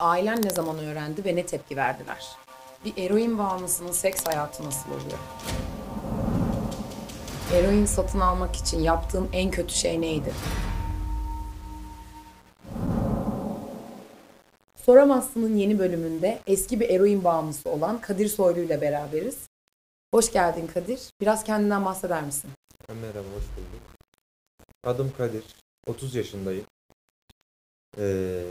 [0.00, 2.26] Ailen ne zaman öğrendi ve ne tepki verdiler?
[2.84, 5.18] Bir eroin bağımlısının seks hayatı nasıl oluyor?
[7.54, 10.32] Eroin satın almak için yaptığın en kötü şey neydi?
[14.76, 19.38] Soramazsın'ın yeni bölümünde eski bir eroin bağımlısı olan Kadir Soylu ile beraberiz.
[20.14, 21.00] Hoş geldin Kadir.
[21.20, 22.50] Biraz kendinden bahseder misin?
[22.88, 23.82] Merhaba, hoş bulduk.
[24.84, 25.44] Adım Kadir,
[25.86, 26.64] 30 yaşındayım.
[27.98, 28.42] Ee,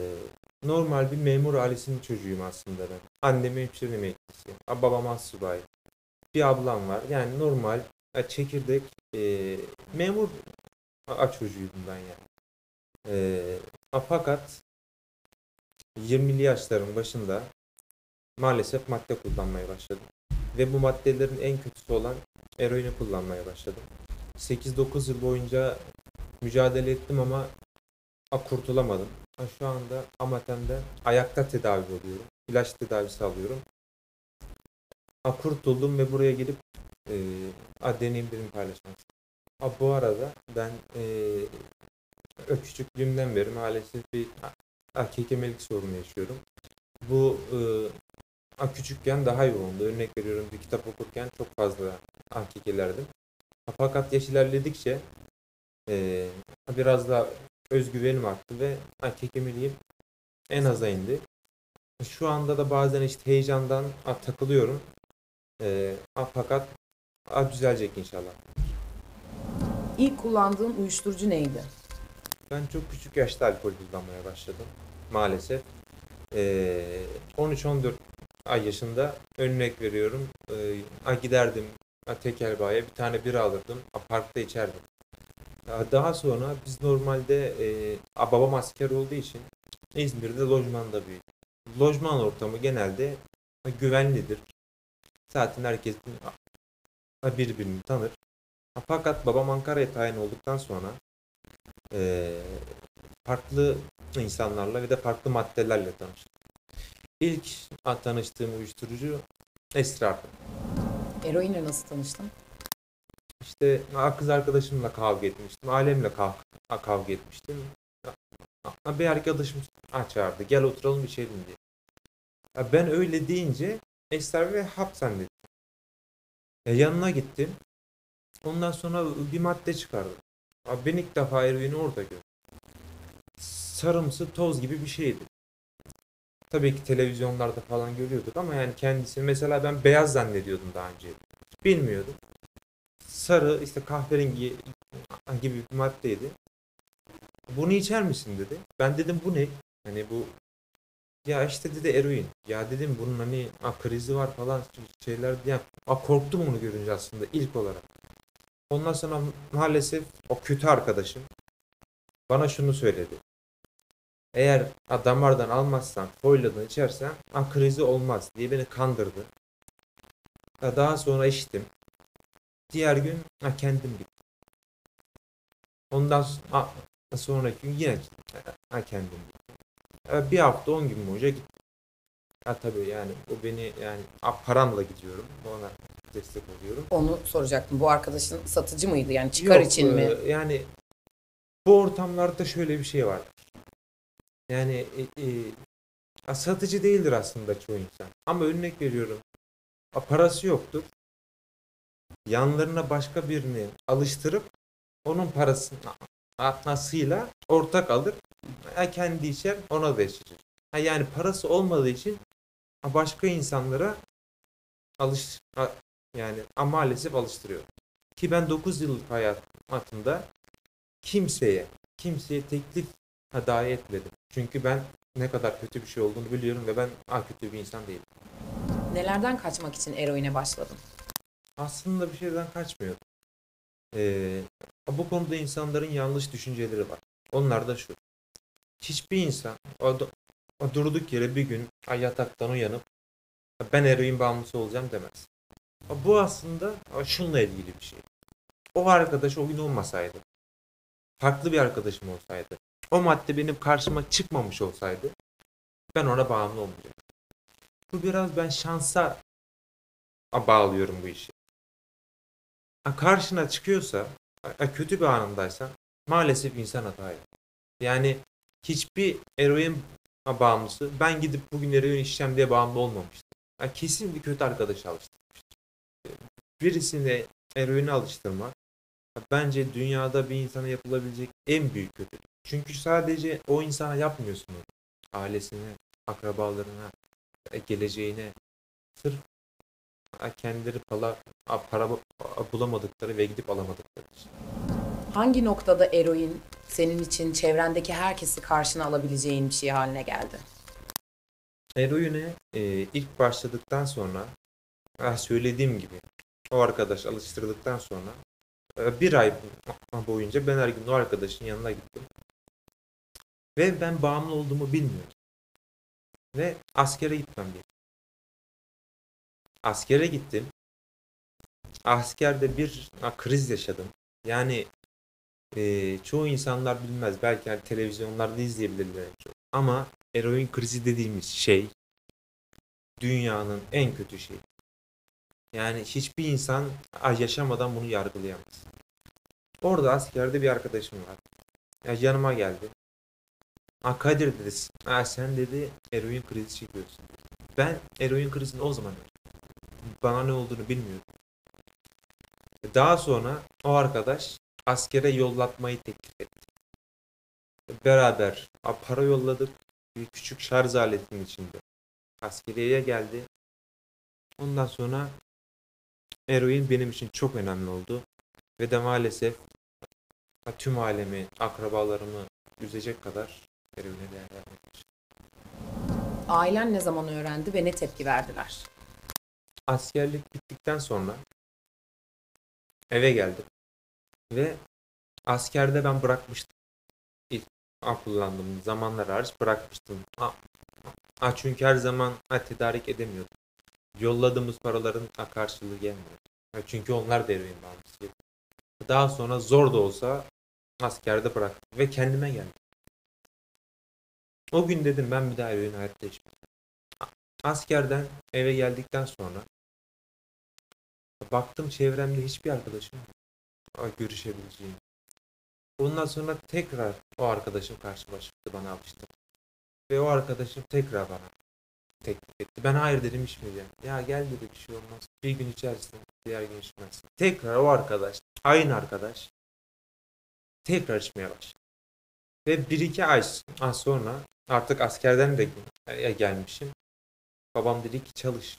[0.64, 3.00] normal bir memur ailesinin çocuğuyum aslında ben.
[3.22, 4.50] Annem hemşire emeklisi,
[4.82, 5.60] babam asubay.
[6.34, 7.02] Bir ablam var.
[7.10, 7.82] Yani normal,
[8.28, 8.84] çekirdek,
[9.16, 9.56] e,
[9.94, 10.30] memur
[11.18, 12.30] a, çocuğuydum ben yani.
[13.08, 13.58] Ee,
[13.92, 14.62] a, fakat
[16.00, 17.44] 20'li yaşların başında
[18.40, 20.04] maalesef madde kullanmaya başladım.
[20.58, 22.16] Ve bu maddelerin en kötüsü olan
[22.60, 23.84] eroini kullanmaya başladım.
[24.38, 25.78] 8-9 yıl boyunca
[26.42, 27.48] mücadele ettim ama
[28.38, 29.08] kurtulamadım.
[29.60, 32.26] Şu anda Amatem'de ayakta tedavi oluyorum.
[32.48, 33.60] İlaç tedavisi alıyorum.
[35.42, 36.56] Kurtuldum ve buraya gelip
[37.10, 37.16] e,
[37.82, 39.76] a, deneyimlerimi paylaşmak istedim.
[39.80, 44.28] Bu arada ben e, küçüklüğümden beri maalesef bir
[44.96, 46.36] a, kekemelik sorunu yaşıyorum.
[47.10, 47.58] Bu e,
[48.74, 49.84] küçükken daha yoğundu.
[49.84, 51.92] Örnek veriyorum bir kitap okurken çok fazla
[52.32, 53.08] a, kekelerdim.
[53.78, 55.00] Fakat yaş ilerledikçe
[55.90, 56.30] eee,
[56.78, 57.28] biraz daha
[57.72, 59.74] özgüvenim arttı ve ha, kekemeliğim
[60.50, 61.20] en aza indi.
[62.10, 64.82] Şu anda da bazen işte heyecandan ha, takılıyorum.
[65.62, 66.68] Eee, ha, fakat
[67.30, 68.32] ha, düzelecek inşallah.
[69.98, 71.64] İlk kullandığın uyuşturucu neydi?
[72.52, 74.66] Ben çok küçük yaşta alkol kullanmaya başladım
[75.12, 75.62] maalesef.
[76.36, 77.02] Eee
[77.38, 77.94] 13-14
[78.46, 80.30] ay yaşında örnek veriyorum.
[80.52, 81.66] Eee, ha, giderdim
[82.08, 83.82] ha, tekel bayiye bir tane bira alırdım.
[83.94, 84.80] ha, parkta içerdim.
[85.70, 87.54] Ha, Daha sonra biz normalde
[88.16, 89.42] ha, babam asker olduğu için
[89.96, 91.24] İzmir'de lojmanda büyüdük.
[91.80, 93.16] Lojman ortamı genelde
[93.80, 94.40] güvenlidir.
[95.34, 95.96] Zaten herkes
[97.38, 98.12] birbirini tanır.
[98.88, 100.88] Fakat babam Ankara'ya tayin olduktan sonra
[101.94, 102.42] eee,
[103.26, 103.78] farklı
[104.16, 106.34] insanlarla ve de farklı maddelerle tanıştım.
[107.20, 107.48] İlk
[108.04, 109.20] tanıştığım uyuşturucu
[109.76, 110.28] esrardı.
[111.26, 112.32] Eroinle nasıl tanıştın?
[113.42, 113.82] İşte
[114.18, 115.70] kız arkadaşımla kavga etmiştim.
[115.70, 117.66] Ailemle kav- kavga etmiştim.
[119.00, 119.62] Bir arkadaşım
[119.92, 120.44] a, çağırdı.
[120.44, 121.58] Gel oturalım içelim diye.
[122.74, 123.80] Ben öyle deyince
[124.12, 125.50] esrar ve hap zannettim.
[126.66, 127.56] Ya yanına gittim.
[128.44, 130.10] Ondan sonra bir madde çıkardı.
[130.66, 132.24] Abi ben ilk defa eroini orada gördüm.
[133.38, 135.24] Sarımsı toz gibi bir şeydi.
[136.50, 141.10] Tabii ki televizyonlarda falan görüyorduk ama yani kendisi mesela ben beyaz zannediyordum daha önce.
[141.66, 142.16] Bilmiyordum.
[143.10, 144.56] Sarı işte kahverengi
[145.42, 146.32] gibi bir maddeydi.
[147.50, 148.58] Bunu içer misin dedi.
[148.80, 149.48] Ben dedim bu ne?
[149.84, 150.26] Hani bu
[151.28, 152.28] ya işte dedi eroin.
[152.48, 154.62] Ya dedim bunun hani a, krizi var falan
[155.06, 155.36] şeyler.
[155.46, 157.84] Ya a, korktum onu görünce aslında ilk olarak.
[158.70, 159.22] Ondan sonra
[159.52, 161.24] maalesef o kötü arkadaşım
[162.30, 163.16] bana şunu söyledi.
[164.34, 169.26] Eğer a, damardan almazsan, foyladan içersen a, krizi olmaz diye beni kandırdı.
[170.62, 171.66] Ya, daha sonra içtim.
[172.74, 174.08] Diğer gün a, kendim gittim.
[175.92, 176.66] Ondan s- a,
[177.18, 177.98] sonraki gün yine
[178.72, 180.26] a, kendim gittim.
[180.32, 181.46] Bir hafta on gün boyunca gittim.
[182.46, 185.26] Ha tabii yani o beni yani a, paramla gidiyorum.
[185.48, 185.72] Ona
[186.14, 186.86] destek oluyorum.
[186.90, 187.80] Onu soracaktım.
[187.80, 189.12] Bu arkadaşın satıcı mıydı?
[189.14, 190.02] Yani çıkar Yok, için mi?
[190.02, 190.62] e, Yani
[191.68, 193.22] bu ortamlarda şöyle bir şey var.
[194.50, 194.86] Yani
[195.18, 195.24] e,
[196.28, 198.08] e, satıcı değildir aslında çoğu insan.
[198.26, 199.20] Ama örnek veriyorum.
[200.10, 200.84] Parası yoktur.
[202.30, 204.44] Yanlarına başka birini alıştırıp
[205.06, 205.80] onun parasını
[206.38, 208.16] atmasıyla ortak alır.
[208.76, 210.38] Ha, kendi içer ona da içirir.
[210.72, 212.18] Ha, yani parası olmadığı için
[212.84, 213.96] başka insanlara
[215.00, 215.40] alış
[216.18, 217.62] yani maalesef alıştırıyor.
[218.16, 220.24] Ki ben 9 yıllık hayatımda
[221.02, 221.66] kimseye,
[221.98, 222.86] kimseye teklif
[223.34, 224.12] dahi etmedim.
[224.30, 224.84] Çünkü ben
[225.16, 228.02] ne kadar kötü bir şey olduğunu biliyorum ve ben ha, kötü bir insan değilim.
[228.94, 230.78] Nelerden kaçmak için eroine başladın?
[231.60, 233.08] Aslında bir şeyden kaçmıyordum.
[233.96, 234.42] Ee,
[234.92, 237.00] bu konuda insanların yanlış düşünceleri var.
[237.32, 237.96] Onlar da şu.
[238.82, 239.98] Hiçbir insan o,
[240.60, 241.70] o durduk yere bir gün
[242.00, 242.82] yataktan uyanıp
[243.74, 245.28] ben eroin bağımlısı olacağım demez.
[246.06, 246.74] Bu aslında
[247.06, 248.00] şununla ilgili bir şey.
[248.76, 250.18] O arkadaş o gün olmasaydı,
[251.18, 252.58] farklı bir arkadaşım olsaydı,
[252.92, 255.10] o madde benim karşıma çıkmamış olsaydı
[255.96, 257.06] ben ona bağımlı olmayacaktım.
[257.94, 259.22] Bu biraz ben şansa
[260.34, 261.39] bağlıyorum bu işi.
[262.98, 264.08] Karşına çıkıyorsa,
[264.74, 265.70] kötü bir anındaysan
[266.08, 267.40] maalesef insan hata yapar.
[267.80, 268.18] Yani
[268.64, 269.84] hiçbir eroin
[270.28, 270.90] bağımlısı.
[271.00, 273.30] Ben gidip bugün eroin içeceğim diye bağımlı olmamıştım.
[273.58, 275.60] Ha, kesin bir kötü arkadaş alıştırmıştım.
[276.62, 278.54] Birisini eroine alıştırmak
[279.32, 282.24] bence dünyada bir insana yapılabilecek en büyük kötülük.
[282.44, 284.56] Çünkü sadece o insana yapmıyorsun.
[285.14, 285.76] Ailesine,
[286.08, 286.92] akrabalarına,
[287.52, 288.34] e, geleceğine.
[289.02, 289.16] Sırf
[290.38, 291.16] kendileri para,
[291.72, 291.90] para
[292.54, 294.30] bulamadıkları ve gidip alamadıkları için.
[295.14, 300.40] Hangi noktada eroin senin için çevrendeki herkesi karşına alabileceğin bir şey haline geldi?
[301.76, 302.62] Eroine e,
[302.94, 304.26] ilk başladıktan sonra
[305.18, 306.00] söylediğim gibi
[306.52, 308.12] o arkadaş alıştırdıktan sonra
[308.78, 309.34] e, bir ay
[310.08, 312.04] boyunca ben her gün o arkadaşın yanına gittim.
[313.58, 315.14] Ve ben bağımlı olduğumu bilmiyordum.
[316.36, 317.79] Ve askere gitmem gerekti.
[319.64, 320.48] Askere gittim.
[321.84, 323.88] Askerde bir kriz yaşadım.
[324.26, 324.66] Yani
[325.58, 327.16] e, çoğu insanlar bilmez.
[327.22, 329.06] Belki hani televizyonlarda izleyebilirler.
[329.52, 331.68] Ama eroin krizi dediğimiz şey
[333.02, 334.40] dünyanın en kötü şeyi.
[335.54, 336.70] Yani hiçbir insan
[337.20, 338.64] yaşamadan bunu yargılayamaz.
[339.62, 341.18] Orada askerde bir arkadaşım var.
[341.86, 342.70] Ya yanıma geldi.
[343.84, 344.56] Ha Kadir dedi.
[344.86, 347.06] Ha sen dedi eroin krizi çekiyorsun.
[347.58, 348.94] Ben eroin krizini o zaman
[350.04, 351.14] bana ne olduğunu bilmiyordum.
[352.74, 356.48] Daha sonra o arkadaş askere yollatmayı teklif etti.
[357.86, 358.50] Beraber
[358.82, 359.50] para yolladık.
[359.96, 361.58] Bir küçük şarj aletinin içinde.
[362.22, 363.24] Askeriyeye geldi.
[364.42, 365.10] Ondan sonra
[366.28, 368.02] eroin benim için çok önemli oldu.
[368.60, 369.36] Ve de maalesef
[370.58, 372.26] tüm alemi, akrabalarımı
[372.62, 373.42] üzecek kadar
[373.78, 374.60] eroine değer vermek
[376.28, 378.64] Ailen ne zaman öğrendi ve ne tepki verdiler?
[379.70, 381.16] Askerlik bittikten sonra
[382.92, 383.46] eve geldim.
[384.32, 384.56] Ve
[385.26, 386.56] askerde ben bırakmıştım.
[387.30, 387.44] İlk
[388.04, 390.00] kullandığım zamanlar hariç bırakmıştım.
[391.22, 393.38] A, çünkü her zaman a, tedarik edemiyordum.
[394.00, 396.18] Yolladığımız paraların karşılığı gelmiyor.
[396.54, 398.16] A, çünkü onlar da eroin bağımlısı.
[398.88, 400.26] Daha sonra zor da olsa
[400.82, 402.54] askerde bıraktım ve kendime geldim.
[404.52, 406.34] O gün dedim ben bir daha eroin hayatta içmem.
[407.44, 409.40] Askerden eve geldikten sonra
[411.32, 413.00] baktım çevremde hiçbir arkadaşım.
[413.98, 414.76] Görüşebileceğim.
[415.80, 419.08] Ondan sonra tekrar o arkadaşım karşıma çıktı bana alıştı.
[419.92, 421.30] Ve o arkadaşım tekrar bana
[422.04, 422.64] teklif etti.
[422.64, 423.70] Ben hayır dedim içmeyeceğim.
[423.84, 425.08] Ya gel dedi bir şey olmaz.
[425.24, 427.10] Bir gün içersin, diğer gün içmezsin.
[427.18, 429.30] Tekrar o arkadaş, aynı arkadaş
[430.64, 431.60] tekrar içmeye başladı.
[432.48, 433.24] Ve bir iki ay
[433.74, 434.16] sonra
[434.48, 435.50] artık askerden de
[436.12, 436.72] gelmişim.
[437.56, 438.58] Babam dedi ki çalış.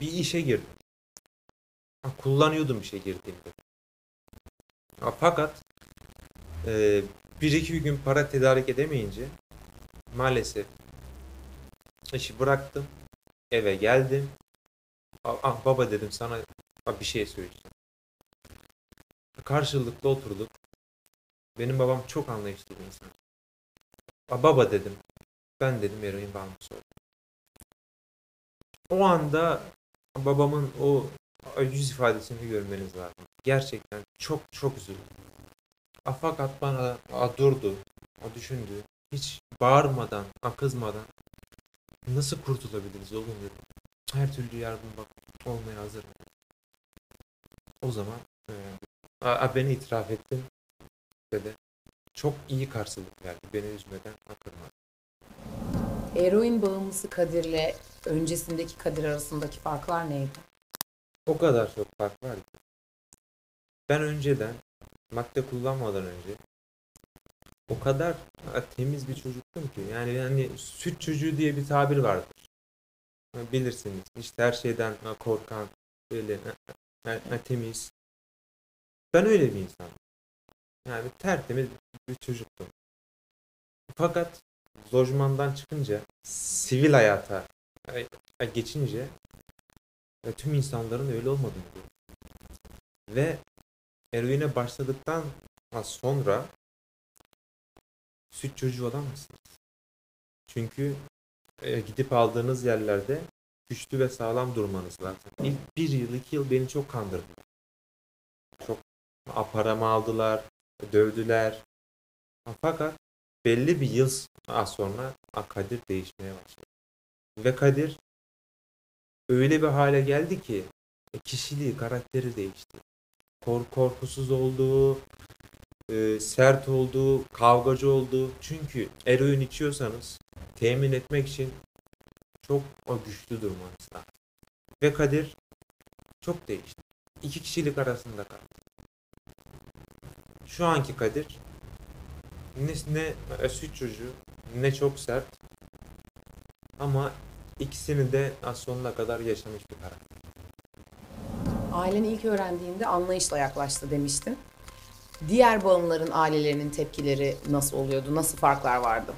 [0.00, 0.74] Bir işe girdim.
[2.18, 3.52] Kullanıyordum işe girdiğimde.
[5.20, 5.62] Fakat
[6.66, 7.02] e,
[7.40, 9.28] bir iki gün para tedarik edemeyince
[10.16, 10.66] maalesef
[12.12, 12.86] işi bıraktım.
[13.50, 14.30] Eve geldim.
[15.24, 16.38] Ah, baba dedim sana
[17.00, 17.70] bir şey söyleyeceğim.
[19.44, 20.50] Karşılıklı oturduk.
[21.58, 23.08] Benim babam çok anlayışlı bir insan.
[24.30, 24.96] A, baba dedim.
[25.60, 26.84] Ben dedim eroin bağımlısı oldum.
[28.90, 29.62] O anda
[30.16, 31.06] babamın o
[31.62, 33.24] yüz ifadesini görmeniz lazım.
[33.44, 35.00] Gerçekten çok çok üzüldüm.
[36.20, 37.74] Fakat bana a, durdu,
[38.22, 38.82] o düşündü.
[39.12, 41.04] Hiç bağırmadan, a, kızmadan
[42.08, 43.64] nasıl kurtulabiliriz oğlum dedim.
[44.12, 45.06] Her türlü yardım bak
[45.46, 46.10] olmaya hazırım.
[47.82, 48.18] O zaman
[48.50, 48.54] e,
[49.20, 50.44] a, ben itiraf ettim
[51.32, 51.52] de
[52.14, 53.40] çok iyi karşılık verdi.
[53.54, 54.72] Beni üzmeden akırmadı.
[56.16, 57.74] Eroin bağımlısı Kadir'le
[58.06, 60.55] öncesindeki Kadir arasındaki farklar neydi?
[61.26, 62.58] O kadar çok fark var ki.
[63.88, 64.54] Ben önceden
[65.10, 66.34] madde kullanmadan önce
[67.68, 68.16] o kadar
[68.76, 69.80] temiz bir çocuktum ki.
[69.92, 72.48] Yani yani süt çocuğu diye bir tabir vardır.
[73.52, 74.04] Bilirsiniz.
[74.16, 75.68] İşte her şeyden korkan,
[76.10, 76.38] böyle
[77.44, 77.92] temiz.
[79.14, 79.92] Ben öyle bir insanım.
[80.88, 81.68] Yani tertemiz
[82.08, 82.66] bir çocuktum.
[83.96, 84.42] Fakat
[84.94, 87.44] lojmandan çıkınca sivil hayata
[88.54, 89.08] geçince
[90.32, 91.90] tüm insanların öyle olmadığını gördüm.
[93.08, 93.38] Ve
[94.12, 95.24] eroine başladıktan
[95.82, 96.46] sonra
[98.30, 99.40] süt çocuğu olamazsınız.
[100.46, 100.96] Çünkü
[101.62, 103.20] e, gidip aldığınız yerlerde
[103.68, 105.30] güçlü ve sağlam durmanız lazım.
[105.42, 107.44] İlk bir yıl, iki yıl beni çok kandırdılar.
[108.66, 108.78] Çok
[109.52, 110.44] paramı aldılar,
[110.92, 111.62] dövdüler.
[112.60, 112.94] Fakat
[113.44, 114.10] belli bir yıl
[114.66, 115.14] sonra
[115.48, 116.66] Kadir değişmeye başladı.
[117.38, 117.98] Ve Kadir
[119.28, 120.64] öyle bir hale geldi ki
[121.14, 122.78] e, kişiliği, karakteri değişti.
[123.44, 124.98] Kork korkusuz oldu,
[125.92, 128.30] e, sert oldu, kavgacı oldu.
[128.40, 130.18] Çünkü eroin içiyorsanız
[130.56, 131.52] temin etmek için
[132.42, 134.14] çok o güçlü durmanız lazım.
[134.82, 135.36] Ve Kadir
[136.20, 136.82] çok değişti.
[137.22, 138.42] İki kişilik arasında kaldı.
[140.46, 141.26] Şu anki Kadir
[142.56, 142.72] ne,
[143.40, 144.12] ne süt çocuğu
[144.56, 145.26] ne çok sert
[146.78, 147.12] ama
[147.60, 150.16] ikisini de az sonuna kadar yaşamış bir karakter.
[151.72, 154.38] Aileni ilk öğrendiğinde anlayışla yaklaştı demiştin.
[155.28, 158.14] Diğer bağımların ailelerinin tepkileri nasıl oluyordu?
[158.14, 159.14] Nasıl farklar vardı?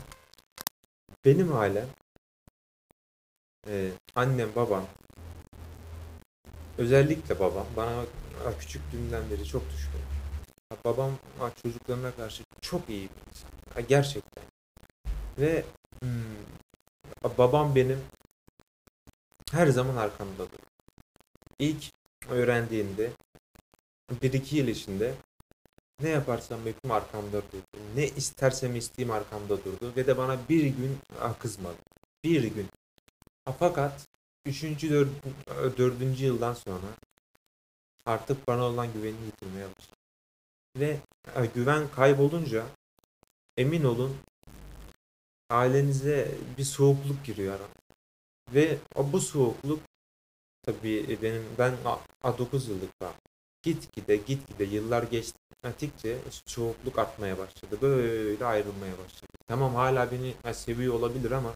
[1.24, 1.86] Benim ailem
[3.68, 4.84] e, annem babam
[6.78, 8.04] özellikle babam bana
[8.58, 10.00] küçüklüğümden beri çok düşkün.
[10.84, 11.10] Babam
[11.62, 13.88] çocuklarına karşı çok iyi bir insan.
[13.88, 14.44] Gerçekten.
[15.38, 15.64] Ve
[16.02, 18.00] hmm, babam benim
[19.52, 20.60] her zaman arkamdadır.
[21.58, 21.92] İlk
[22.28, 23.10] öğrendiğinde
[24.22, 25.14] bir iki yıl içinde
[26.00, 27.80] ne yaparsam yapayım arkamda durdu.
[27.94, 29.92] Ne istersem isteyeyim arkamda durdu.
[29.96, 30.98] Ve de bana bir gün
[31.38, 31.76] kızmadı.
[32.24, 32.66] Bir gün.
[33.58, 34.08] Fakat
[34.44, 35.06] üçüncü, dör,
[35.78, 36.86] dördüncü yıldan sonra
[38.06, 39.96] artık bana olan güvenini yitirmeye başladı.
[40.76, 41.00] Ve
[41.54, 42.66] güven kaybolunca
[43.56, 44.16] emin olun
[45.50, 47.58] ailenize bir soğukluk giriyor.
[48.54, 48.78] Ve
[49.12, 49.80] bu soğukluk
[50.62, 51.74] tabii benim ben
[52.38, 53.12] 9 yıllık var.
[53.62, 57.78] Gitgide gitgide yıllar geçtikçe soğukluk artmaya başladı.
[57.82, 59.32] Böyle ayrılmaya başladı.
[59.46, 61.54] Tamam hala beni seviyor olabilir ama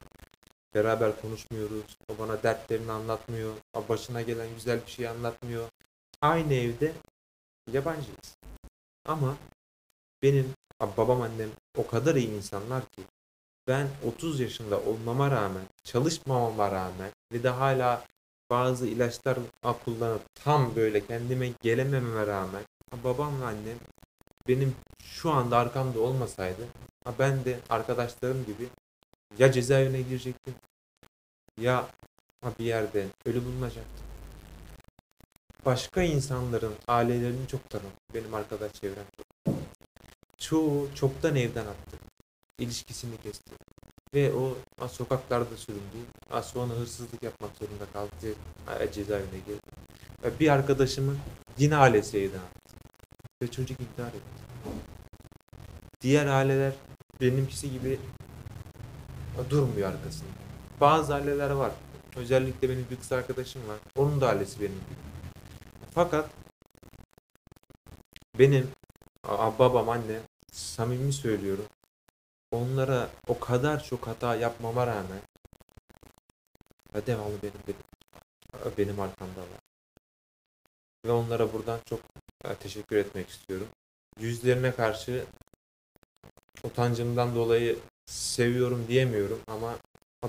[0.74, 1.98] beraber konuşmuyoruz.
[2.08, 3.54] O bana dertlerini anlatmıyor.
[3.74, 5.68] O başına gelen güzel bir şey anlatmıyor.
[6.20, 6.92] Aynı evde
[7.72, 8.36] yabancıyız.
[9.04, 9.36] Ama
[10.22, 13.02] benim babam annem o kadar iyi insanlar ki
[13.68, 18.04] ben 30 yaşında olmama rağmen, çalışmamama rağmen ve de hala
[18.50, 19.38] bazı ilaçlar
[19.84, 22.62] kullanıp tam böyle kendime gelemememe rağmen
[23.04, 23.78] babam ve annem
[24.48, 26.68] benim şu anda arkamda olmasaydı
[27.18, 28.68] ben de arkadaşlarım gibi
[29.38, 30.54] ya cezaevine girecektim
[31.60, 31.86] ya
[32.58, 34.06] bir yerde ölü bulunacaktım.
[35.64, 37.90] Başka insanların ailelerini çok tanım.
[38.14, 39.54] Benim arkadaş çevrem çok.
[40.38, 42.11] Çoğu çoktan evden attı.
[42.58, 43.50] İlişkisini kesti.
[44.14, 44.56] Ve o
[44.88, 45.98] sokaklarda süründü.
[46.30, 48.34] Az sonra hırsızlık yapmak zorunda kaldı.
[48.92, 49.60] Cezaevine girdi.
[50.40, 51.18] Bir arkadaşımın
[51.58, 52.76] yine ailesi evden attı.
[53.42, 54.42] Ve çocuk intihar etti.
[56.00, 56.72] Diğer aileler
[57.20, 58.00] benimkisi gibi
[59.50, 60.30] durmuyor arkasında.
[60.80, 61.72] Bazı aileler var.
[62.16, 63.76] Özellikle benim bir kız arkadaşım var.
[63.96, 65.00] Onun da ailesi benim gibi.
[65.94, 66.30] Fakat
[68.38, 68.70] benim
[69.58, 71.64] babam, annem samimi söylüyorum.
[72.52, 75.20] Onlara o kadar çok hata yapmama rağmen
[77.06, 79.60] devamlı benim benim, benim arkamdalar.
[81.04, 82.00] Ve onlara buradan çok
[82.60, 83.68] teşekkür etmek istiyorum.
[84.20, 85.24] Yüzlerine karşı
[86.64, 89.74] utancımdan dolayı seviyorum diyemiyorum ama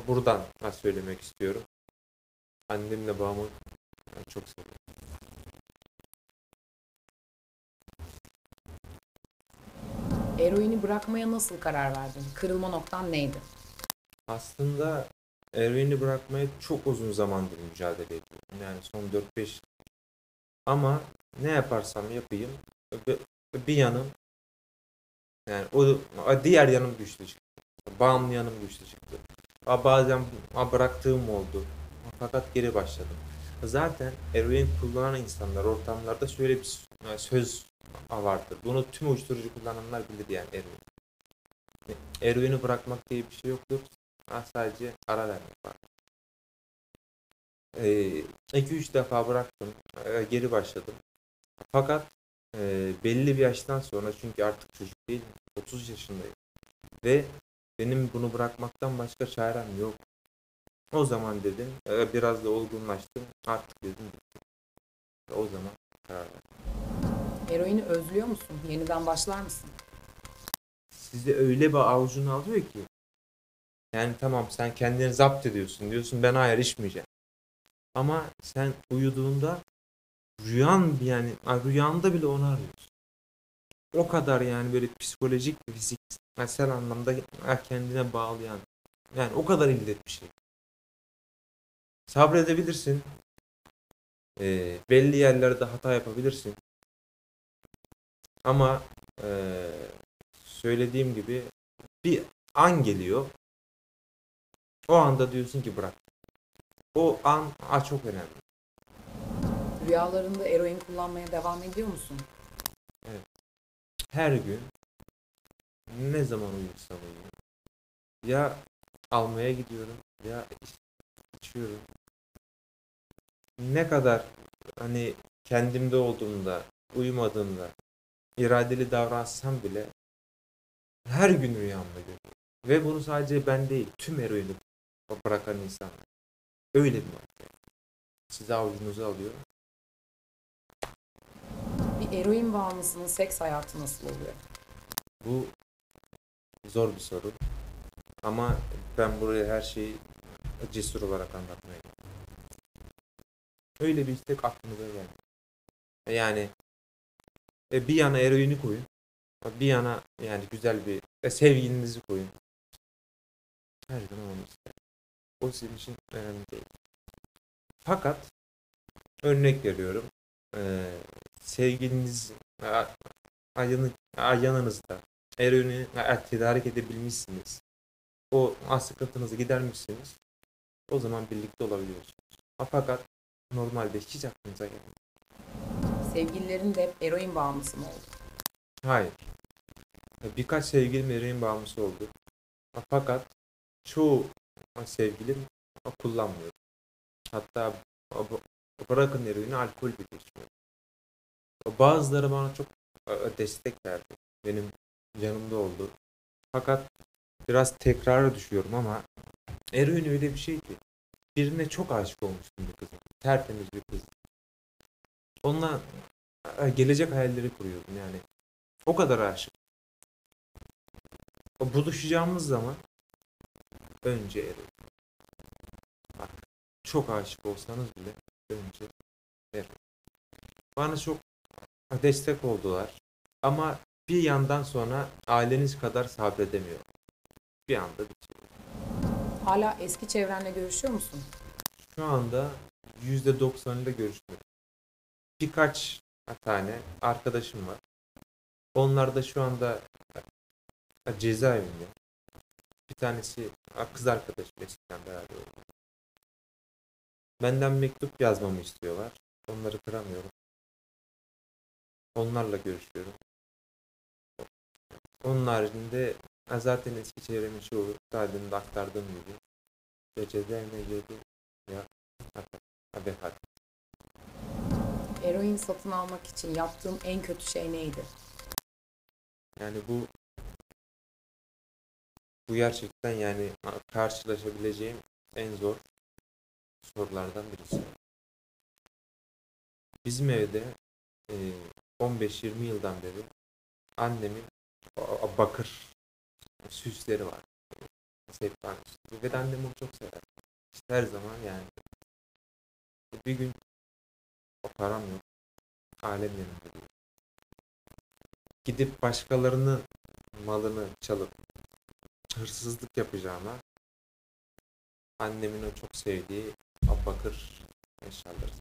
[0.08, 1.64] buradan söylemek istiyorum.
[2.70, 3.48] Annemle babamı
[4.30, 4.78] çok seviyorum.
[10.40, 12.24] Eroini bırakmaya nasıl karar verdin?
[12.34, 13.38] Kırılma noktan neydi?
[14.28, 15.08] Aslında
[15.54, 18.58] eroini bırakmaya çok uzun zamandır mücadele ediyorum.
[18.62, 19.62] Yani son 4-5
[20.66, 21.02] ama
[21.42, 22.50] ne yaparsam yapayım
[23.68, 24.08] bir yanım
[25.50, 27.62] yani o diğer yanım güçlü çıktı.
[28.00, 29.18] Bağımlı yanım güçlü çıktı.
[29.66, 30.22] Bazen
[30.72, 31.66] bıraktığım oldu.
[32.20, 33.18] Fakat geri başladım.
[33.64, 36.80] Zaten eroin kullanan insanlar ortamlarda şöyle bir
[37.18, 37.66] söz
[38.10, 38.58] vardır.
[38.64, 40.78] Bunu tüm uyuşturucu kullananlar bilir yani eroin.
[42.22, 43.80] Eroini bırakmak diye bir şey yoktur.
[44.54, 45.76] Sadece ara vermek var.
[47.78, 49.74] 2-3 ee, defa bıraktım.
[50.06, 50.94] E, geri başladım.
[51.72, 52.08] Fakat
[52.58, 55.22] e, belli bir yaştan sonra çünkü artık çocuk değil
[55.58, 56.36] 30 yaşındayım.
[57.04, 57.26] Ve
[57.80, 59.96] benim bunu bırakmaktan başka çarem yok.
[60.92, 63.24] O zaman dedim e, biraz da olgunlaştım.
[63.48, 64.12] Artık dedim
[65.36, 65.72] O zaman
[66.08, 66.83] karar verdim.
[67.54, 68.60] Eroini özlüyor musun?
[68.70, 69.70] Yeniden başlar mısın?
[70.90, 72.80] Sizi öyle bir avucunu alıyor ki.
[73.94, 75.92] Yani tamam sen kendini zapt ediyorsun.
[75.92, 77.06] Diyorsun ben hayır içmeyeceğim.
[77.96, 79.60] Ama sen uyuduğunda
[80.46, 82.90] rüyan yani rüyanda bile onu arıyorsun.
[83.98, 87.16] O kadar yani böyle psikolojik fiziksel anlamda
[87.64, 88.60] kendine bağlayan
[89.16, 90.28] yani o kadar illet bir şey.
[92.08, 93.04] Sabredebilirsin.
[94.40, 96.56] E, belli yerlerde hata yapabilirsin.
[98.44, 98.82] Ama
[99.24, 99.30] e,
[100.46, 101.44] söylediğim gibi
[102.04, 102.24] bir
[102.56, 103.26] an geliyor.
[104.88, 105.94] O anda diyorsun ki bırak.
[106.96, 108.44] O an a, çok önemli.
[109.88, 112.18] Rüyalarında eroin kullanmaya devam ediyor musun?
[113.06, 113.22] Evet.
[114.12, 114.60] Her gün
[116.00, 117.32] ne zaman uyursam uyuyayım.
[118.26, 118.58] Ya
[119.12, 119.98] almaya gidiyorum
[120.30, 120.76] ya iç-
[121.42, 121.80] içiyorum.
[123.60, 124.26] Ne kadar
[124.80, 125.14] hani
[125.46, 126.64] kendimde olduğumda,
[126.96, 127.70] uyumadığımda
[128.38, 129.86] iradeli davransam bile
[131.08, 132.32] her gün rüyamda görüyorum.
[132.68, 134.54] Ve bunu sadece ben değil, tüm eroini
[135.26, 136.00] bırakan insanlar.
[136.74, 137.50] Öyle bir madde.
[138.30, 139.32] Sizi avucunuza alıyor.
[142.00, 144.34] Bir eroin bağımlısının seks hayatı nasıl oluyor?
[145.26, 145.46] Bu
[146.68, 147.32] zor bir soru.
[148.24, 148.58] Ama
[148.98, 149.98] ben buraya her şeyi
[150.72, 151.80] cesur olarak anlatmaya.
[153.80, 155.14] Öyle bir istek aklımıza geldi.
[156.10, 156.50] Yani
[157.74, 158.84] e, bir yana eroini koyun.
[159.60, 162.30] Bir yana yani güzel bir e, sevgilinizi koyun.
[163.88, 164.74] Her zaman onu ister.
[165.42, 166.64] O sizin için önemli değil.
[167.86, 168.32] Fakat
[169.24, 170.06] örnek veriyorum.
[170.58, 170.92] E,
[171.42, 172.32] sevgiliniz
[172.64, 172.86] a-
[173.56, 175.02] ayını, a- yanınızda
[175.40, 175.88] eroini
[176.30, 177.62] tedarik edebilmişsiniz.
[178.32, 180.16] O sıkıntınızı gidermişsiniz.
[180.92, 182.38] O zaman birlikte olabiliyorsunuz.
[182.72, 183.04] Fakat
[183.54, 185.03] normalde hiç aklınıza gelmez.
[186.14, 188.06] Sevgililerin de hep eroin bağımlısı mı oldu?
[188.86, 189.14] Hayır.
[190.38, 192.08] Birkaç sevgilim eroin bağımlısı oldu.
[192.90, 193.28] Fakat
[193.84, 194.26] çoğu
[194.86, 195.46] sevgilim
[196.00, 196.52] kullanmıyor.
[197.32, 197.74] Hatta
[198.90, 200.50] bırakın eroini alkol bile içmiyor.
[201.80, 202.68] Bazıları bana çok
[203.38, 204.16] destek verdi.
[204.46, 204.72] Benim
[205.20, 205.90] yanımda oldu.
[206.52, 206.92] Fakat
[207.50, 209.04] biraz tekrara düşüyorum ama
[209.74, 210.76] eroin öyle bir şey ki
[211.36, 212.98] birine çok aşık olmuştum bir kıza.
[213.20, 214.02] Tertemiz bir kız.
[215.44, 215.82] Onunla
[216.58, 218.18] e, gelecek hayalleri kuruyordum yani.
[218.86, 219.54] O kadar aşık.
[221.60, 222.76] Buluşacağımız zaman
[224.04, 224.54] önce.
[226.20, 226.30] Bak,
[226.84, 228.10] çok aşık olsanız bile
[228.50, 228.86] önce
[229.54, 229.70] eroin.
[230.78, 231.18] Bana çok
[231.92, 232.94] destek oldular.
[233.42, 236.80] Ama bir yandan sonra aileniz kadar sabredemiyor.
[237.70, 238.40] Bir anda bitiyor.
[239.46, 241.24] Hala eski çevrenle görüşüyor musun?
[241.96, 242.50] Şu anda
[243.06, 244.53] %90'ıyla görüşmüyorum.
[245.44, 246.02] Birkaç
[246.42, 247.78] tane arkadaşım var.
[248.76, 249.82] Onlar da şu anda
[251.20, 251.86] cezaevinde.
[252.90, 253.50] Bir tanesi
[253.94, 255.62] kız arkadaşım eskiden beraber oldu.
[257.42, 259.12] Benden mektup yazmamı istiyorlar.
[259.48, 260.32] Onları kıramıyorum.
[262.16, 263.14] Onlarla görüşüyorum.
[265.24, 266.16] Onun haricinde
[266.58, 269.38] zaten eski çevremin çoğu daha demin de aktardığım gibi
[270.18, 271.14] ya cezaevine girdi
[271.72, 271.88] ya
[272.34, 272.44] ha,
[273.06, 273.53] vefat.
[275.24, 278.06] Eroin satın almak için yaptığım en kötü şey neydi?
[279.60, 280.08] Yani bu
[282.50, 283.50] bu gerçekten yani
[283.94, 284.98] karşılaşabileceğim
[285.36, 285.76] en zor
[286.96, 287.82] sorulardan birisi.
[290.06, 290.64] Bizim evde
[291.32, 291.36] e,
[292.00, 293.24] 15-20 yıldan beri
[293.98, 294.44] annemin
[295.38, 295.88] bakır
[296.70, 297.40] süsleri var.
[298.32, 298.54] Süsleri.
[299.24, 300.22] Ve annem onu çok sever.
[300.74, 301.64] İşte her zaman yani.
[303.26, 303.54] Bir gün
[304.70, 305.22] param yok.
[306.02, 306.86] Alem yanımda değil.
[308.66, 309.82] Gidip başkalarının
[310.46, 311.30] malını çalıp
[312.36, 313.52] hırsızlık yapacağıma
[315.20, 316.54] annemin o çok sevdiği
[317.06, 317.64] bakır
[318.08, 318.52] eşyaları.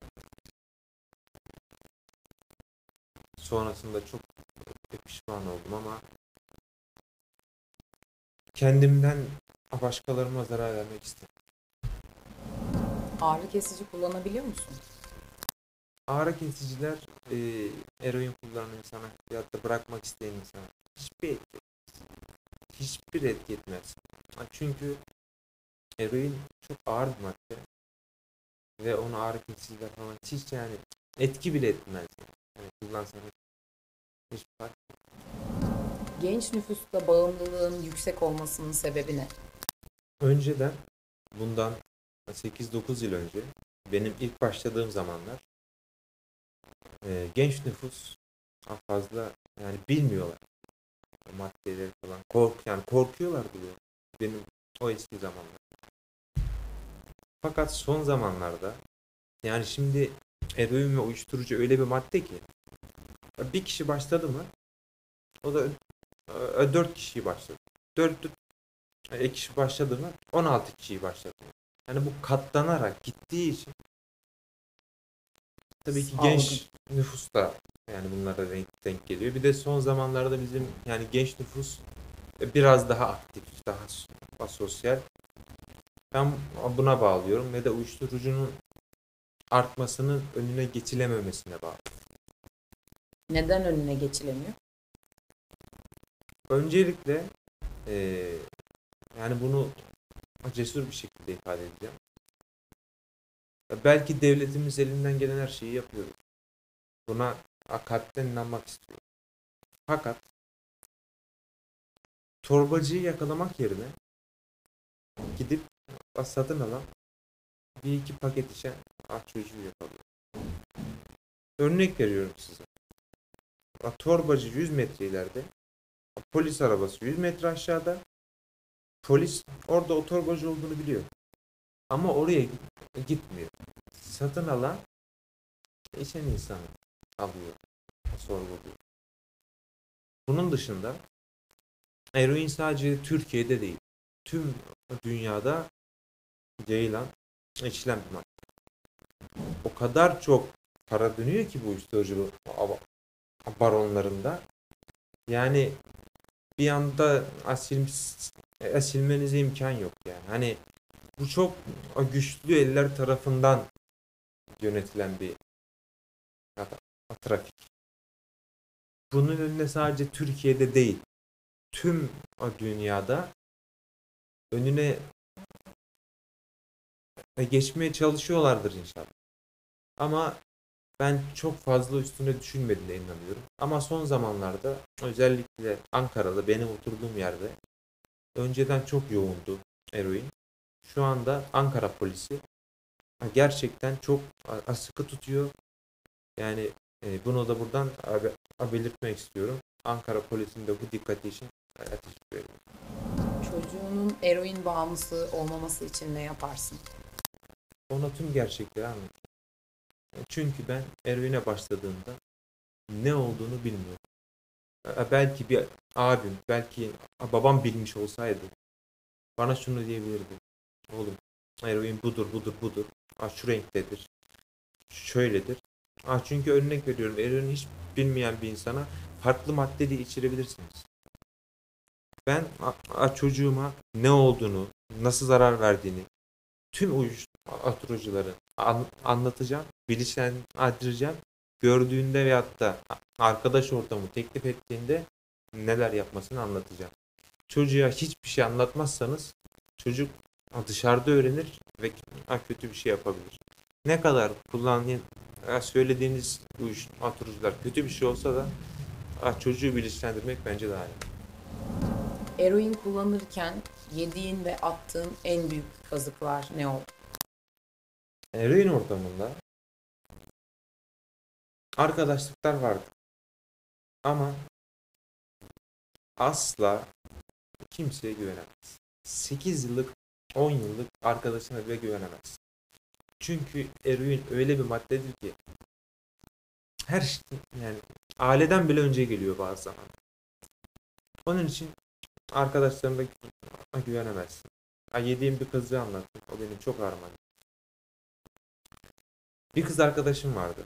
[3.37, 4.21] Sonrasında çok
[5.07, 6.01] pişman oldum ama
[8.55, 9.27] kendimden
[9.83, 11.29] başkalarıma zarar vermek istedim.
[13.21, 14.75] Ağrı kesici kullanabiliyor musun?
[16.07, 16.99] Ağrı kesiciler
[17.31, 17.37] e,
[18.09, 20.63] eroin kullanan insana ya da bırakmak isteyen insana
[20.97, 21.59] hiçbir etki.
[22.73, 23.95] Hiçbir etki etmez.
[24.51, 24.97] Çünkü
[25.99, 27.63] eroin çok ağır bir madde
[28.81, 30.75] ve onu ağrı kesiciler falan hiç yani
[31.19, 32.07] etki bile etmez.
[32.59, 33.33] Yani kullansanız
[34.33, 34.73] hiç fark
[36.23, 39.29] Genç nüfusta bağımlılığın yüksek olmasının sebebi ne?
[40.21, 40.73] Önceden
[41.39, 41.75] bundan
[42.29, 43.41] 8-9 yıl önce
[43.93, 45.52] benim ilk başladığım zamanlar
[47.07, 48.17] e, genç nüfus
[48.69, 50.39] çok fazla yani bilmiyorlar
[51.37, 53.71] maddeleri falan kork yani korkuyorlar bile
[54.21, 54.45] benim
[54.81, 55.63] o eski zamanlar.
[57.43, 58.75] Fakat son zamanlarda
[59.45, 60.11] yani şimdi
[60.57, 62.35] eroin ve uyuşturucu öyle bir madde ki
[63.53, 64.45] bir kişi başladı mı
[65.45, 65.67] o da
[66.29, 67.59] e, dört kişiyi başladı.
[67.97, 68.17] Dört
[69.11, 71.35] e, kişi başladı mı 16 kişiyi başladı.
[71.89, 73.73] Yani bu katlanarak gittiği için
[75.85, 77.55] tabii ki genç nüfus da
[77.93, 79.35] yani bunlara denk, denk geliyor.
[79.35, 81.79] Bir de son zamanlarda bizim yani genç nüfus
[82.41, 84.99] e, biraz daha aktif, daha s- daha sosyal.
[86.15, 86.33] Ben
[86.77, 88.51] buna bağlıyorum ve de uyuşturucunun
[89.51, 91.77] artmasının önüne geçilememesine bağlı.
[93.31, 94.53] Neden önüne geçilemiyor?
[96.49, 97.25] Öncelikle
[97.87, 98.33] eee,
[99.19, 99.69] yani bunu
[100.55, 101.95] cesur bir şekilde ifade edeceğim.
[103.85, 106.05] Belki devletimiz elinden gelen her şeyi yapıyor.
[107.09, 107.37] Buna
[107.85, 109.05] kalpten inanmak istiyorum.
[109.87, 110.17] Fakat
[112.43, 113.87] torbacıyı yakalamak yerine
[115.39, 115.61] gidip
[116.25, 116.83] satın alan
[117.85, 118.75] bir iki paket içen
[119.09, 120.01] aç çocuğu yakalıyor.
[121.59, 122.65] Örnek veriyorum size.
[123.99, 125.43] Torbacı 100 metre ileride.
[126.33, 127.99] Polis arabası 100 metre aşağıda.
[129.03, 131.03] Polis orada o torbacı olduğunu biliyor.
[131.93, 132.47] Ama oraya
[133.07, 133.49] gitmiyor.
[134.01, 134.77] Satın alan
[136.01, 136.59] içen insanı
[137.19, 137.55] alıyor.
[138.19, 138.77] Sorguluyor.
[140.29, 140.97] Bunun dışında
[142.15, 143.77] eroin sadece Türkiye'de değil.
[144.25, 144.55] Tüm
[145.05, 145.67] dünyada
[146.69, 147.07] yayılan,
[147.65, 148.27] içilen bir madde.
[149.65, 150.49] O kadar çok
[150.87, 152.31] para dönüyor ki bu uyuşturucu
[153.61, 154.43] baronlarında.
[155.29, 155.73] Yani
[156.59, 157.87] bir anda asil,
[158.75, 160.27] asilmenize imkan yok yani.
[160.29, 160.57] Hani
[161.19, 161.57] bu çok
[162.13, 163.67] güçlü eller tarafından
[164.61, 165.35] yönetilen bir
[167.21, 167.55] trafik.
[169.13, 170.99] Bunun önüne sadece Türkiye'de değil,
[171.73, 172.11] tüm
[172.59, 173.29] dünyada
[174.53, 174.99] önüne
[177.51, 179.07] geçmeye çalışıyorlardır inşallah.
[179.97, 180.37] Ama
[181.01, 183.43] ben çok fazla üstüne düşünmediğine inanıyorum.
[183.59, 187.51] Ama son zamanlarda özellikle Ankara'da benim oturduğum yerde
[188.37, 189.59] önceden çok yoğundu
[189.93, 190.32] eroin.
[190.95, 192.41] Şu anda Ankara polisi
[193.35, 194.21] gerçekten çok
[194.75, 195.51] sıkı tutuyor.
[196.39, 196.71] Yani
[197.07, 197.91] e, bunu da buradan
[198.73, 199.59] belirtmek istiyorum.
[199.85, 202.61] Ankara polisinin de bu dikkati için teşekkür ederim.
[203.51, 206.79] Çocuğunun eroin bağımlısı olmaması için ne yaparsın?
[207.91, 209.31] Ona tüm gerçekleri anlatırım.
[210.29, 212.13] Çünkü ben eroine başladığımda
[212.91, 213.99] ne olduğunu bilmiyorum.
[215.11, 216.91] Belki bir abim, belki
[217.33, 218.45] babam bilmiş olsaydı
[219.39, 220.42] bana şunu diyebilirdi.
[220.93, 221.15] Oğlum
[221.63, 222.85] eroin budur, budur, budur.
[223.19, 224.07] Aa, şu renktedir.
[224.91, 225.57] Şöyledir.
[226.07, 227.19] Aa, çünkü örnek veriyorum.
[227.19, 228.87] Eroin hiç bilmeyen bir insana
[229.23, 230.85] farklı madde de içirebilirsiniz.
[232.27, 234.67] Ben a, a, çocuğuma ne olduğunu,
[235.01, 236.03] nasıl zarar verdiğini,
[236.73, 241.17] tüm uyuşturucuları an, anlatacağım, bilinçlendireceğim.
[241.61, 242.77] Gördüğünde veyahut da
[243.19, 245.05] arkadaş ortamı teklif ettiğinde
[245.55, 246.93] neler yapmasını anlatacağım.
[247.49, 249.35] Çocuğa hiçbir şey anlatmazsanız
[249.79, 250.11] çocuk
[250.67, 251.91] dışarıda öğrenir ve
[252.49, 253.41] kötü bir şey yapabilir.
[253.87, 255.03] Ne kadar kullandığın,
[255.61, 258.47] söylediğiniz uyuşturucular kötü bir şey olsa da
[259.41, 261.13] çocuğu bilinçlendirmek bence daha iyi.
[262.39, 263.55] Eroin kullanırken
[263.95, 266.85] yediğin ve attığın en büyük kazıklar ne oldu?
[268.35, 269.31] Eroin ortamında
[271.77, 272.85] arkadaşlıklar vardı.
[274.05, 274.35] Ama
[276.17, 276.85] asla
[277.71, 278.79] kimseye güvenemez.
[279.05, 280.02] 8 yıllık
[280.35, 282.39] 10 yıllık arkadaşına bile güvenemez.
[283.21, 285.33] Çünkü eroin öyle bir maddedir ki
[286.87, 287.77] her şey yani
[288.19, 289.85] aileden bile önce geliyor bazı zaman.
[291.27, 291.71] Onun için
[292.33, 293.03] arkadaşlarına
[293.87, 294.51] güvenemezsin.
[294.93, 296.23] Ha, yediğim bir kızı anlattım.
[296.37, 297.07] O benim çok ağrıma.
[299.55, 300.65] Bir kız arkadaşım vardı.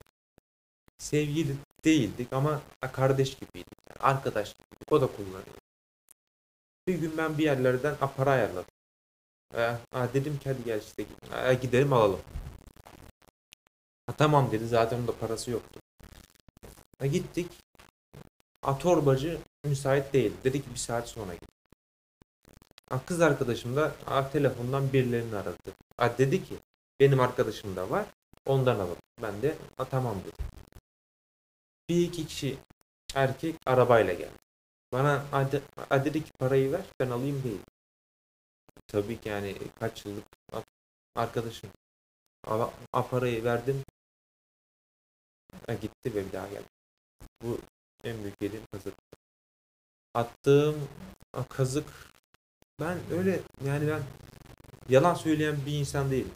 [0.98, 3.79] Sevgili değildik ama kardeş gibiydik.
[3.90, 4.92] Yani arkadaş gibiydik.
[4.92, 5.57] O da kullanıyor.
[6.87, 8.76] Bir gün ben bir yerlerden para ayarladım.
[9.54, 9.76] Ee,
[10.14, 11.06] dedim ki hadi gel işte
[11.44, 12.20] e, gidelim alalım.
[14.06, 15.80] Ha, tamam dedi zaten onda parası yoktu.
[16.98, 17.50] Ha, gittik.
[18.62, 20.32] A, torbacı müsait değil.
[20.44, 21.50] Dedi ki bir saat sonra git.
[22.90, 25.72] Ha, kız arkadaşım da a, telefondan birilerini aradı.
[25.96, 26.56] Ha, dedi ki
[27.00, 28.06] benim arkadaşım da var.
[28.46, 28.96] Ondan alalım.
[29.22, 30.46] Ben de a, tamam dedim.
[31.88, 32.59] Bir iki kişi
[33.14, 34.38] erkek arabayla geldi.
[34.92, 35.24] Bana
[35.90, 37.61] a, dedi ki parayı ver ben alayım değil.
[38.88, 40.25] Tabii ki yani kaç yıllık
[41.14, 41.70] arkadaşım.
[42.46, 43.85] A, a parayı verdim.
[45.66, 46.68] Ha, gitti ve bir daha geldi.
[47.42, 47.61] Bu
[48.05, 48.94] en büyük yediğim kazık.
[50.14, 50.88] Attığım
[51.49, 51.87] kazık
[52.81, 54.03] ben öyle yani ben
[54.88, 56.35] yalan söyleyen bir insan değilim.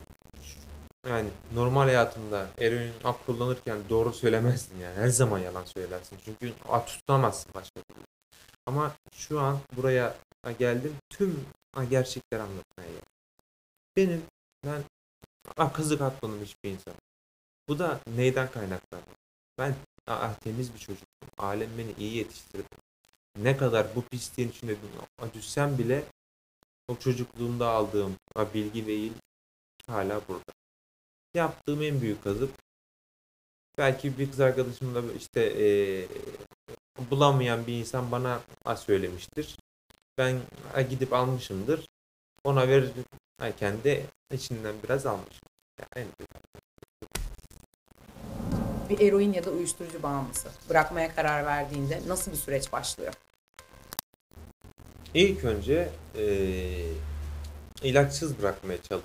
[1.08, 2.92] Yani normal hayatımda eroin
[3.26, 4.96] kullanırken doğru söylemezsin yani.
[4.96, 6.18] Her zaman yalan söylersin.
[6.24, 6.52] Çünkü
[6.86, 8.04] tutamazsın başka türlü.
[8.66, 10.16] Ama şu an buraya
[10.58, 10.96] geldim.
[11.10, 11.46] Tüm
[11.90, 13.04] gerçekleri anlatmaya geldim.
[13.96, 14.22] Benim
[14.64, 14.83] ben
[15.72, 16.94] kazık atmadım hiçbir insan.
[17.68, 19.16] Bu da neyden kaynaklanıyor?
[19.59, 19.74] Ben
[20.06, 21.28] ah, temiz bir çocuktum.
[21.38, 22.76] Alem beni iyi yetiştirdi.
[23.37, 24.76] Ne kadar bu pisliğin içinde
[25.35, 26.04] düşsem bile
[26.88, 28.16] o çocukluğumda aldığım
[28.54, 29.12] bilgi ve il
[29.87, 30.52] hala burada.
[31.35, 32.50] Yaptığım en büyük kazık
[33.78, 35.66] belki bir kız arkadaşımla işte e,
[37.11, 38.40] bulamayan bir insan bana
[38.76, 39.56] söylemiştir.
[40.20, 40.40] Ben
[40.90, 41.87] gidip almışımdır.
[42.44, 42.85] Ona ver,
[43.40, 45.40] Ha, kendi içinden biraz almış.
[45.96, 46.09] Yani
[48.88, 53.14] Bir eroin ya da uyuşturucu bağımlısı bırakmaya karar verdiğinde nasıl bir süreç başlıyor?
[55.14, 56.92] İlk önce eee
[57.83, 59.04] ilaçsız bırakmaya çalış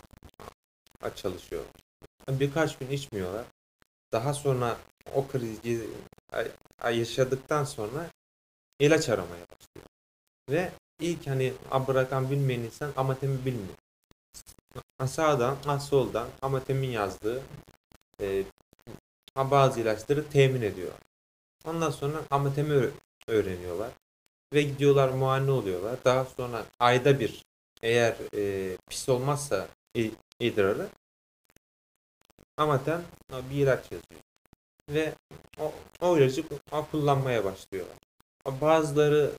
[1.15, 1.63] çalışıyor.
[2.29, 3.45] Birkaç gün içmiyorlar.
[4.11, 4.77] Daha sonra
[5.13, 5.89] o krizi
[6.91, 8.09] yaşadıktan sonra
[8.79, 9.87] ilaç aramaya başlıyor.
[10.49, 11.53] Ve ilk hani
[11.87, 13.75] bırakan bilmeyen insan amatemi bilmiyor.
[15.07, 17.43] Sağdan, ha soldan amatemin yazdığı
[18.21, 18.43] e,
[19.35, 20.91] bazı ilaçları temin ediyor.
[21.65, 22.89] Ondan sonra amatemi
[23.27, 23.91] öğreniyorlar.
[24.53, 25.97] Ve gidiyorlar muayene oluyorlar.
[26.05, 27.45] Daha sonra ayda bir
[27.83, 29.67] eğer e, pis olmazsa
[30.39, 30.87] idrarı
[32.57, 33.03] amatem
[33.49, 34.21] bir ilaç yazıyor.
[34.89, 35.13] Ve
[35.59, 36.43] o, o ilacı
[36.91, 37.97] kullanmaya başlıyorlar.
[38.61, 39.31] Bazıları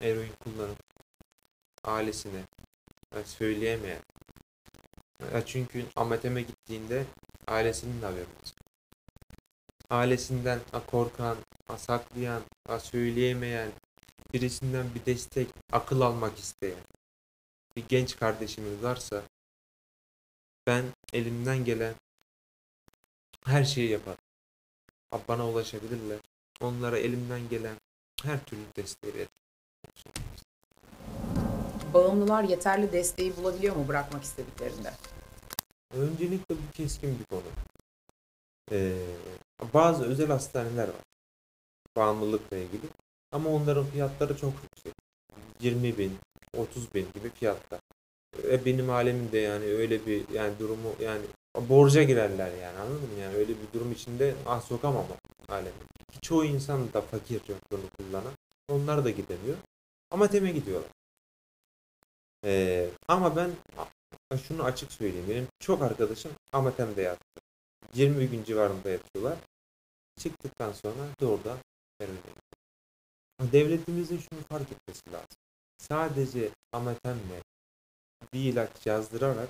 [0.00, 0.78] eroin kullanıp
[1.84, 2.42] ailesine
[3.24, 4.02] söyleyemeyen
[5.46, 7.04] çünkü amateme gittiğinde
[7.46, 8.58] ailesinin haberi olacak.
[9.90, 11.36] Ailesinden korkan,
[11.76, 12.42] saklayan,
[12.80, 13.72] söyleyemeyen,
[14.34, 16.84] birisinden bir destek, akıl almak isteyen
[17.76, 19.22] bir genç kardeşimiz varsa
[20.66, 21.94] ben elimden gelen
[23.44, 24.18] her şeyi yaparım.
[25.28, 26.18] Bana ulaşabilirler.
[26.60, 27.76] Onlara elimden gelen
[28.22, 29.28] her türlü desteği veririm.
[31.94, 34.92] Bağımlılar yeterli desteği bulabiliyor mu bırakmak istediklerinde?
[35.94, 37.42] Öncelikle bu keskin bir konu.
[38.72, 39.06] Ee,
[39.74, 41.04] bazı özel hastaneler var.
[41.96, 42.86] Bağımlılıkla ilgili.
[43.32, 44.94] Ama onların fiyatları çok yüksek.
[45.60, 46.18] 20 bin,
[46.56, 47.80] 30 bin gibi fiyatlar.
[48.50, 51.22] E benim alemimde yani öyle bir yani durumu yani
[51.68, 53.20] borca girerler yani anladın mı?
[53.20, 55.06] Yani öyle bir durum içinde ah sokamam
[55.48, 55.72] alemi.
[56.22, 57.40] Çoğu insan da fakir
[57.72, 58.32] bunu kullanan.
[58.68, 59.56] Onlar da gidemiyor.
[60.10, 60.90] Ama teme gidiyorlar.
[62.44, 63.50] Ee, ama ben
[64.36, 65.26] şunu açık söyleyeyim.
[65.28, 67.40] Benim çok arkadaşım Amatem'de yattı.
[67.94, 69.38] 20 gün civarında yatıyorlar.
[70.18, 71.58] Çıktıktan sonra doğrudan
[71.98, 72.16] teröre
[73.40, 75.36] Devletimizin şunu fark etmesi lazım.
[75.78, 77.42] Sadece Amatem'le
[78.32, 79.48] bir ilaç yazdırarak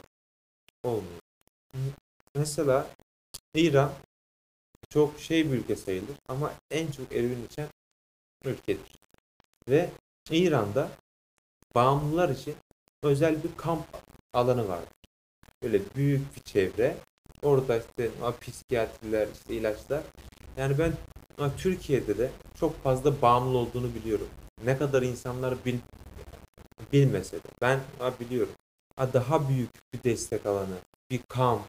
[0.83, 1.21] olmuyor.
[2.35, 2.91] Mesela
[3.55, 3.93] İran
[4.91, 7.69] çok şey bir ülke sayılır ama en çok eroin içen
[8.45, 8.98] ülkedir.
[9.69, 9.91] Ve
[10.31, 10.89] İran'da
[11.75, 12.55] bağımlılar için
[13.03, 13.87] özel bir kamp
[14.33, 14.81] alanı var.
[15.63, 16.97] Böyle büyük bir çevre.
[17.43, 20.03] Orada işte psikiyatriler, işte ilaçlar.
[20.57, 20.93] Yani ben
[21.57, 24.29] Türkiye'de de çok fazla bağımlı olduğunu biliyorum.
[24.65, 25.79] Ne kadar insanlar bil,
[26.93, 27.49] bilmese de.
[27.61, 27.81] Ben
[28.21, 28.53] biliyorum.
[28.99, 30.77] Daha büyük bir destek alanı,
[31.11, 31.63] bir kamp,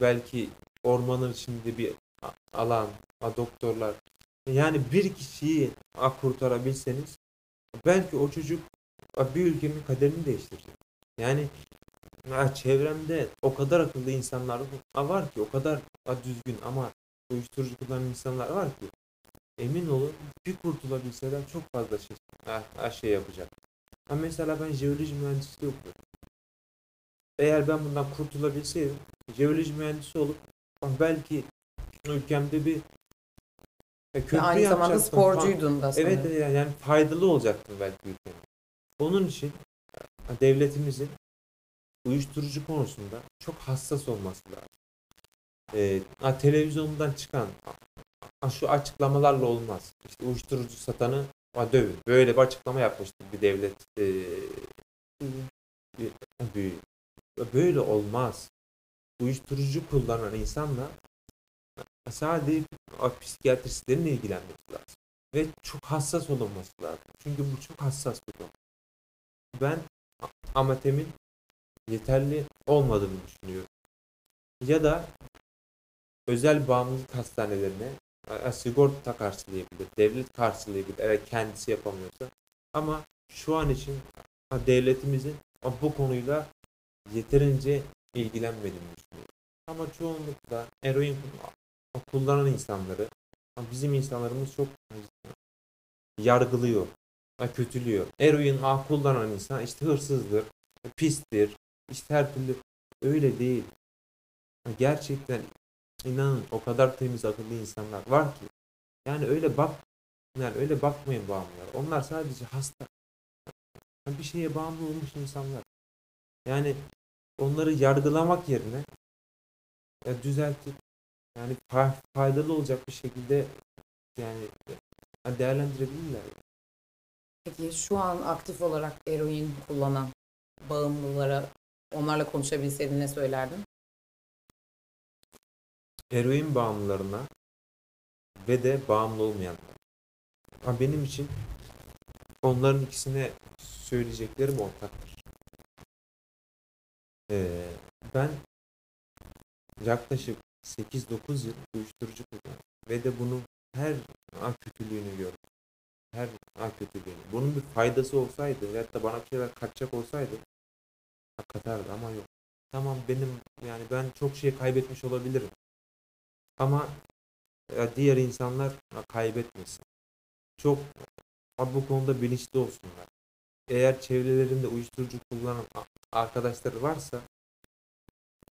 [0.00, 0.48] belki
[0.82, 1.94] ormanın içinde bir
[2.52, 2.88] alan,
[3.36, 3.94] doktorlar.
[4.46, 5.70] Yani bir kişiyi
[6.20, 7.18] kurtarabilseniz
[7.86, 8.60] belki o çocuk
[9.34, 10.74] bir ülkenin kaderini değiştirecek.
[11.18, 11.48] Yani
[12.54, 14.60] çevremde o kadar akıllı insanlar
[14.96, 15.80] var ki, o kadar
[16.24, 16.92] düzgün ama
[17.30, 18.86] uyuşturucu kullanan insanlar var ki
[19.58, 20.12] emin olun
[20.46, 22.16] bir kurtulabilseler çok fazla şey,
[23.00, 23.48] şey yapacak.
[24.08, 26.02] Ha mesela ben jeoloji mühendisliği okuyorum.
[27.38, 28.98] Eğer ben bundan kurtulabilseydim
[29.36, 30.36] jeoloji mühendisi olup
[31.00, 31.44] belki
[32.06, 32.80] ülkemde bir
[34.20, 36.10] köprü Ve aynı zamanda sporcuydun da sanırım.
[36.12, 38.36] Evet yani, yani faydalı olacaktım belki ülkeme.
[38.98, 39.52] Onun için
[40.40, 41.08] devletimizin
[42.06, 44.68] uyuşturucu konusunda çok hassas olması lazım.
[45.74, 46.02] Ee,
[46.38, 47.48] televizyondan çıkan
[48.50, 49.92] şu açıklamalarla olmaz.
[50.08, 51.24] İşte uyuşturucu satanı
[51.72, 51.96] dövün.
[52.06, 54.04] Böyle bir açıklama yapmıştı bir devlet e,
[57.54, 58.50] böyle olmaz.
[59.20, 60.90] Uyuşturucu kullanan insanla
[62.10, 62.66] sadece
[63.20, 64.96] psikiyatristlerin ilgilenmesi lazım.
[65.34, 67.04] Ve çok hassas olunması lazım.
[67.18, 68.50] Çünkü bu çok hassas bir konu.
[69.60, 69.78] Ben
[70.54, 71.08] amatemin
[71.90, 73.68] yeterli olmadığını düşünüyorum.
[74.66, 75.06] Ya da
[76.26, 77.88] özel bağımlılık hastanelerine
[78.52, 82.26] sigorta karşılayabilir, devlet karşılayabilir eğer kendisi yapamıyorsa.
[82.72, 83.98] Ama şu an için
[84.66, 85.36] devletimizin
[85.82, 86.46] bu konuyla
[87.14, 87.82] yeterince
[88.14, 89.34] ilgilenmediğini düşünüyorum.
[89.66, 91.16] Ama çoğunlukla eroin
[92.00, 93.08] kullanan insanları
[93.70, 94.68] bizim insanlarımız çok
[96.18, 96.86] yargılıyor,
[97.54, 98.06] kötülüyor.
[98.20, 100.44] Eroin kullanan insan işte hırsızdır,
[100.96, 101.56] pistir,
[101.90, 102.56] işte her türlü
[103.02, 103.64] öyle değil.
[104.78, 105.42] Gerçekten
[106.04, 108.44] inanın o kadar temiz akıllı insanlar var ki
[109.06, 109.70] yani öyle bak
[110.38, 111.66] yani öyle bakmayın bağımlılar.
[111.74, 112.86] Onlar sadece hasta.
[114.06, 115.62] Bir şeye bağımlı olmuş insanlar.
[116.46, 116.76] Yani
[117.38, 118.84] onları yargılamak yerine
[120.06, 120.74] ya düzeltip
[121.36, 121.56] yani
[122.14, 123.46] faydalı olacak bir şekilde
[124.18, 124.46] yani
[125.38, 126.22] değerlendirebilirler.
[127.44, 130.08] Peki şu an aktif olarak eroin kullanan
[130.70, 131.48] bağımlılara
[131.94, 133.64] onlarla konuşabilseydin ne söylerdin?
[136.12, 137.20] Eroin bağımlılarına
[138.48, 139.72] ve de bağımlı olmayanlara.
[140.66, 141.28] Ama benim için
[142.42, 145.24] onların ikisine söyleyeceklerim ortaktır.
[147.30, 147.68] Ee,
[148.14, 148.30] ben
[149.84, 152.64] yaklaşık 8-9 yıl uyuşturucu kullandım.
[152.88, 153.42] Ve de bunun
[153.74, 153.94] her
[154.40, 155.50] a kötülüğünü gördüm.
[156.12, 156.28] Her
[156.60, 157.22] a kötülüğünü.
[157.32, 160.36] Bunun bir faydası olsaydı veyahut da bana bir şeyler kaçacak olsaydı
[161.48, 162.24] katardı ama yok.
[162.72, 165.50] Tamam benim yani ben çok şey kaybetmiş olabilirim.
[166.58, 166.88] Ama
[167.76, 168.72] ya diğer insanlar
[169.08, 169.84] kaybetmesin.
[170.58, 170.78] Çok
[171.58, 173.06] bu konuda bilinçli olsunlar.
[173.68, 175.64] Eğer çevrelerinde uyuşturucu kullanan
[176.12, 177.20] arkadaşları varsa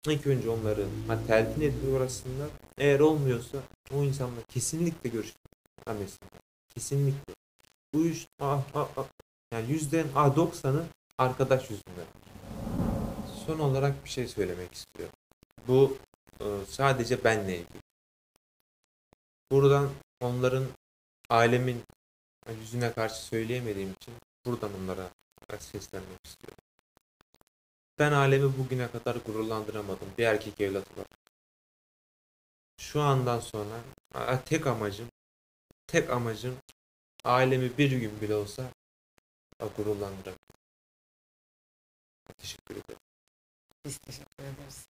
[0.07, 2.49] ilk önce onları ha, telkin etmeye uğraşsınlar.
[2.77, 3.57] Eğer olmuyorsa
[3.93, 6.09] o insanla kesinlikle görüşmesinler.
[6.75, 7.33] Kesinlikle.
[7.93, 9.05] Bu iş ah, ah, ah,
[9.53, 10.85] yani yüzden ah, 90'ı
[11.17, 12.05] arkadaş yüzünden.
[13.45, 15.15] Son olarak bir şey söylemek istiyorum.
[15.67, 15.97] Bu
[16.39, 17.81] e, sadece benle ilgili.
[19.51, 19.89] Buradan
[20.21, 20.65] onların
[21.29, 21.81] ailemin
[22.59, 24.13] yüzüne karşı söyleyemediğim için
[24.45, 25.09] buradan onlara
[25.59, 26.60] seslenmek istiyorum.
[28.01, 31.19] Ben ailemi bugüne kadar gururlandıramadım bir erkek evlat olarak.
[32.77, 33.81] Şu andan sonra
[34.45, 35.07] tek amacım
[35.87, 36.57] tek amacım
[37.23, 38.71] ailemi bir gün bile olsa
[39.59, 40.39] a, gururlandırabilmek.
[42.37, 43.01] Teşekkür ederim.
[43.85, 44.87] Biz teşekkür ederiz.